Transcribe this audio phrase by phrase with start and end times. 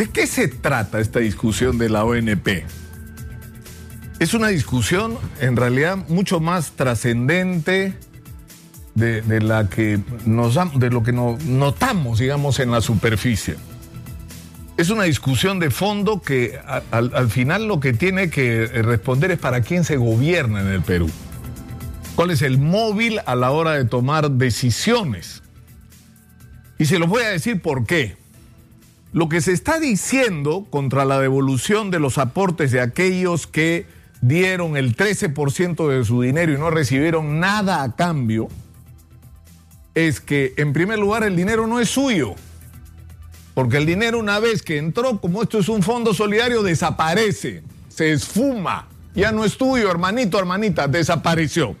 [0.00, 2.64] ¿De qué se trata esta discusión de la ONP?
[4.18, 7.92] Es una discusión en realidad mucho más trascendente
[8.94, 13.56] de, la que nos, de lo que notamos, digamos, en la superficie.
[14.78, 16.58] Es una discusión de fondo que
[16.90, 21.10] al final lo que tiene que responder es para quién se gobierna en el Perú.
[22.16, 25.42] ¿Cuál es el móvil a la hora de tomar decisiones?
[26.78, 28.16] Y se lo voy a decir por qué.
[29.12, 33.86] Lo que se está diciendo contra la devolución de los aportes de aquellos que
[34.20, 38.48] dieron el 13% de su dinero y no recibieron nada a cambio,
[39.94, 42.34] es que en primer lugar el dinero no es suyo.
[43.54, 48.12] Porque el dinero una vez que entró, como esto es un fondo solidario, desaparece, se
[48.12, 51.74] esfuma, ya no es tuyo, hermanito, hermanita, desapareció.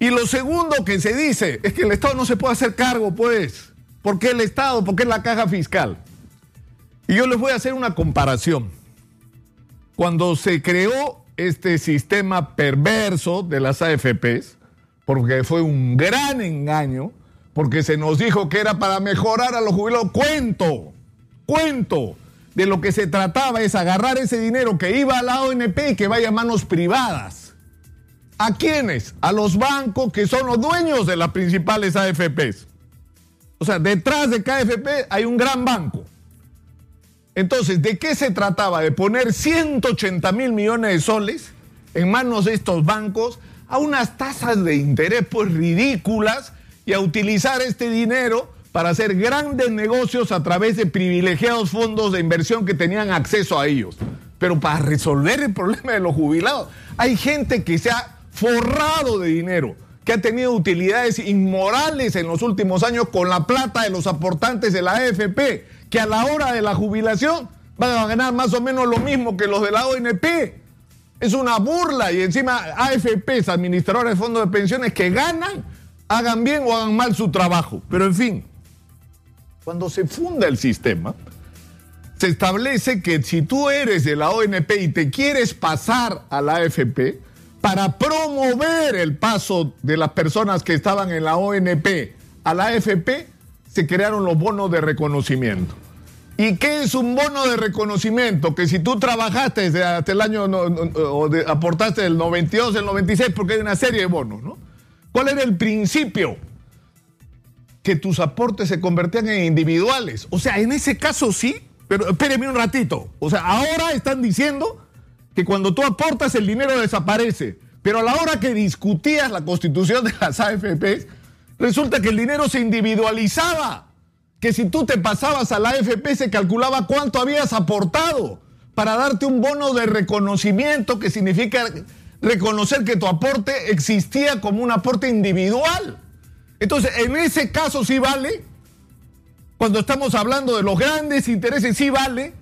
[0.00, 3.14] Y lo segundo que se dice es que el Estado no se puede hacer cargo,
[3.14, 3.72] pues.
[4.02, 4.84] ¿Por qué el Estado?
[4.84, 5.96] ¿Por qué la caja fiscal?
[7.06, 8.70] Y yo les voy a hacer una comparación.
[9.96, 14.56] Cuando se creó este sistema perverso de las AFPs,
[15.04, 17.12] porque fue un gran engaño,
[17.52, 20.10] porque se nos dijo que era para mejorar a los jubilados.
[20.12, 20.92] Cuento,
[21.46, 22.16] cuento.
[22.54, 25.96] De lo que se trataba es agarrar ese dinero que iba a la ONP y
[25.96, 27.52] que vaya a manos privadas.
[28.38, 29.14] ¿A quiénes?
[29.20, 32.68] A los bancos que son los dueños de las principales AFPs.
[33.58, 36.04] O sea, detrás de KFP hay un gran banco.
[37.34, 38.80] Entonces, ¿de qué se trataba?
[38.80, 41.50] De poner 180 mil millones de soles
[41.94, 46.52] en manos de estos bancos a unas tasas de interés pues ridículas
[46.86, 52.20] y a utilizar este dinero para hacer grandes negocios a través de privilegiados fondos de
[52.20, 53.96] inversión que tenían acceso a ellos.
[54.38, 59.28] Pero para resolver el problema de los jubilados, hay gente que se ha forrado de
[59.28, 64.06] dinero, que ha tenido utilidades inmorales en los últimos años con la plata de los
[64.06, 68.52] aportantes de la AFP que a la hora de la jubilación van a ganar más
[68.52, 70.26] o menos lo mismo que los de la ONP.
[71.20, 75.64] Es una burla y encima AFPs, administradores de fondos de pensiones que ganan,
[76.08, 77.80] hagan bien o hagan mal su trabajo.
[77.88, 78.44] Pero en fin,
[79.62, 81.14] cuando se funda el sistema,
[82.18, 86.56] se establece que si tú eres de la ONP y te quieres pasar a la
[86.56, 87.20] AFP,
[87.60, 91.86] para promover el paso de las personas que estaban en la ONP
[92.42, 93.28] a la AFP,
[93.68, 95.83] se crearon los bonos de reconocimiento.
[96.36, 98.54] ¿Y qué es un bono de reconocimiento?
[98.54, 103.54] Que si tú trabajaste desde hasta el año o aportaste el 92, el 96, porque
[103.54, 104.58] hay una serie de bonos, ¿no?
[105.12, 106.36] ¿Cuál era el principio?
[107.84, 110.26] Que tus aportes se convertían en individuales.
[110.30, 111.54] O sea, en ese caso sí,
[111.86, 113.08] pero espéreme un ratito.
[113.20, 114.84] O sea, ahora están diciendo
[115.36, 117.58] que cuando tú aportas el dinero desaparece.
[117.82, 121.06] Pero a la hora que discutías la constitución de las AFPs,
[121.58, 123.86] resulta que el dinero se individualizaba
[124.40, 128.40] que si tú te pasabas a la AFP se calculaba cuánto habías aportado
[128.74, 131.64] para darte un bono de reconocimiento que significa
[132.20, 135.98] reconocer que tu aporte existía como un aporte individual.
[136.60, 138.42] Entonces, en ese caso sí vale.
[139.58, 142.32] Cuando estamos hablando de los grandes intereses, sí vale.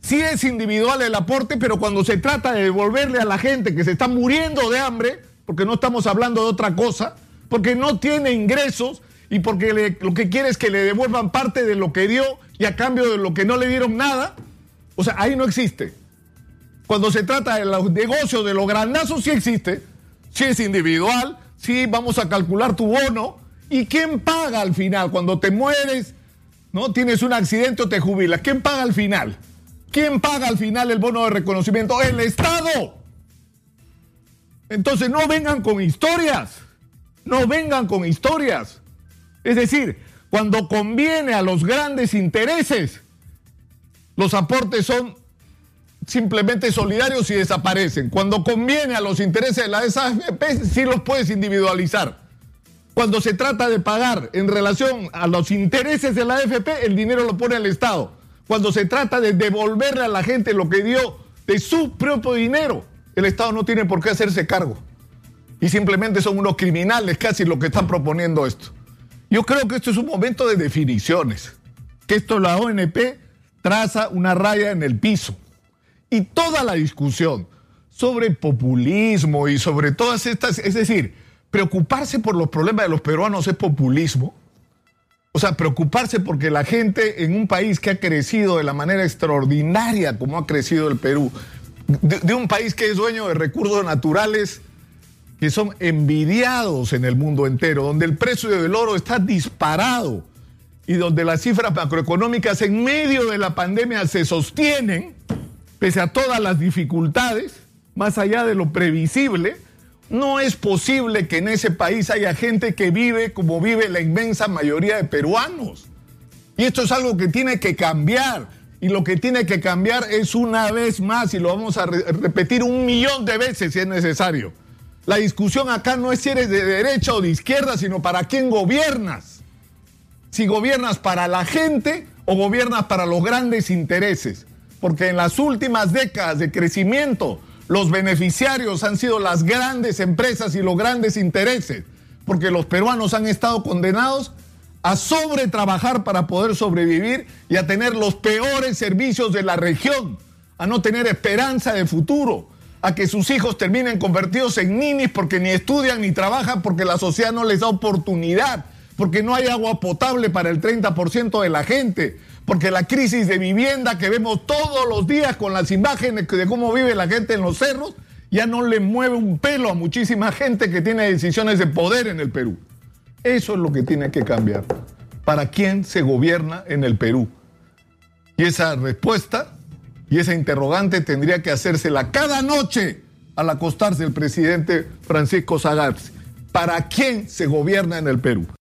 [0.00, 3.84] Sí es individual el aporte, pero cuando se trata de devolverle a la gente que
[3.84, 7.16] se está muriendo de hambre, porque no estamos hablando de otra cosa,
[7.48, 11.74] porque no tiene ingresos, y porque lo que quiere es que le devuelvan parte de
[11.74, 12.24] lo que dio
[12.58, 14.36] y a cambio de lo que no le dieron nada.
[14.96, 15.94] O sea, ahí no existe.
[16.86, 19.82] Cuando se trata de los negocios, de los grandazos, sí existe.
[20.30, 23.38] Sí es individual, sí vamos a calcular tu bono.
[23.70, 25.10] ¿Y quién paga al final?
[25.10, 26.14] Cuando te mueres,
[26.72, 26.92] ¿no?
[26.92, 28.40] Tienes un accidente o te jubilas.
[28.42, 29.36] ¿Quién paga al final?
[29.90, 32.00] ¿Quién paga al final el bono de reconocimiento?
[32.02, 32.98] El Estado.
[34.68, 36.58] Entonces no vengan con historias.
[37.24, 38.80] No vengan con historias.
[39.44, 39.98] Es decir,
[40.30, 43.00] cuando conviene a los grandes intereses,
[44.16, 45.14] los aportes son
[46.06, 48.10] simplemente solidarios y desaparecen.
[48.10, 52.24] Cuando conviene a los intereses de la SAFP, sí los puedes individualizar.
[52.94, 57.24] Cuando se trata de pagar en relación a los intereses de la AFP, el dinero
[57.24, 58.12] lo pone el Estado.
[58.46, 62.84] Cuando se trata de devolverle a la gente lo que dio de su propio dinero,
[63.16, 64.78] el Estado no tiene por qué hacerse cargo.
[65.60, 68.72] Y simplemente son unos criminales casi los que están proponiendo esto.
[69.30, 71.52] Yo creo que esto es un momento de definiciones,
[72.06, 72.96] que esto la ONP
[73.62, 75.36] traza una raya en el piso.
[76.10, 77.48] Y toda la discusión
[77.90, 81.14] sobre populismo y sobre todas estas, es decir,
[81.50, 84.34] preocuparse por los problemas de los peruanos es populismo.
[85.32, 89.02] O sea, preocuparse porque la gente en un país que ha crecido de la manera
[89.02, 91.32] extraordinaria como ha crecido el Perú,
[91.86, 94.60] de, de un país que es dueño de recursos naturales
[95.44, 100.24] que son envidiados en el mundo entero, donde el precio del oro está disparado
[100.86, 105.12] y donde las cifras macroeconómicas en medio de la pandemia se sostienen,
[105.78, 107.60] pese a todas las dificultades,
[107.94, 109.58] más allá de lo previsible,
[110.08, 114.48] no es posible que en ese país haya gente que vive como vive la inmensa
[114.48, 115.84] mayoría de peruanos.
[116.56, 118.48] Y esto es algo que tiene que cambiar.
[118.80, 122.62] Y lo que tiene que cambiar es una vez más, y lo vamos a repetir
[122.62, 124.63] un millón de veces si es necesario.
[125.06, 128.48] La discusión acá no es si eres de derecha o de izquierda, sino para quién
[128.48, 129.40] gobiernas.
[130.30, 134.46] Si gobiernas para la gente o gobiernas para los grandes intereses.
[134.80, 140.62] Porque en las últimas décadas de crecimiento, los beneficiarios han sido las grandes empresas y
[140.62, 141.84] los grandes intereses,
[142.26, 144.32] porque los peruanos han estado condenados
[144.82, 150.18] a sobretrabajar para poder sobrevivir y a tener los peores servicios de la región,
[150.58, 152.48] a no tener esperanza de futuro,
[152.84, 156.98] a que sus hijos terminen convertidos en ninis porque ni estudian ni trabajan porque la
[156.98, 158.66] sociedad no les da oportunidad,
[158.96, 163.38] porque no hay agua potable para el 30% de la gente, porque la crisis de
[163.38, 167.40] vivienda que vemos todos los días con las imágenes de cómo vive la gente en
[167.40, 167.94] los cerros,
[168.30, 172.20] ya no le mueve un pelo a muchísima gente que tiene decisiones de poder en
[172.20, 172.58] el Perú.
[173.22, 174.62] Eso es lo que tiene que cambiar.
[175.24, 177.28] ¿Para quién se gobierna en el Perú?
[178.36, 179.54] Y esa respuesta
[180.10, 183.02] y esa interrogante tendría que hacérsela cada noche
[183.36, 186.10] al acostarse el presidente Francisco Sagasti.
[186.52, 188.46] ¿Para quién se gobierna en el Perú?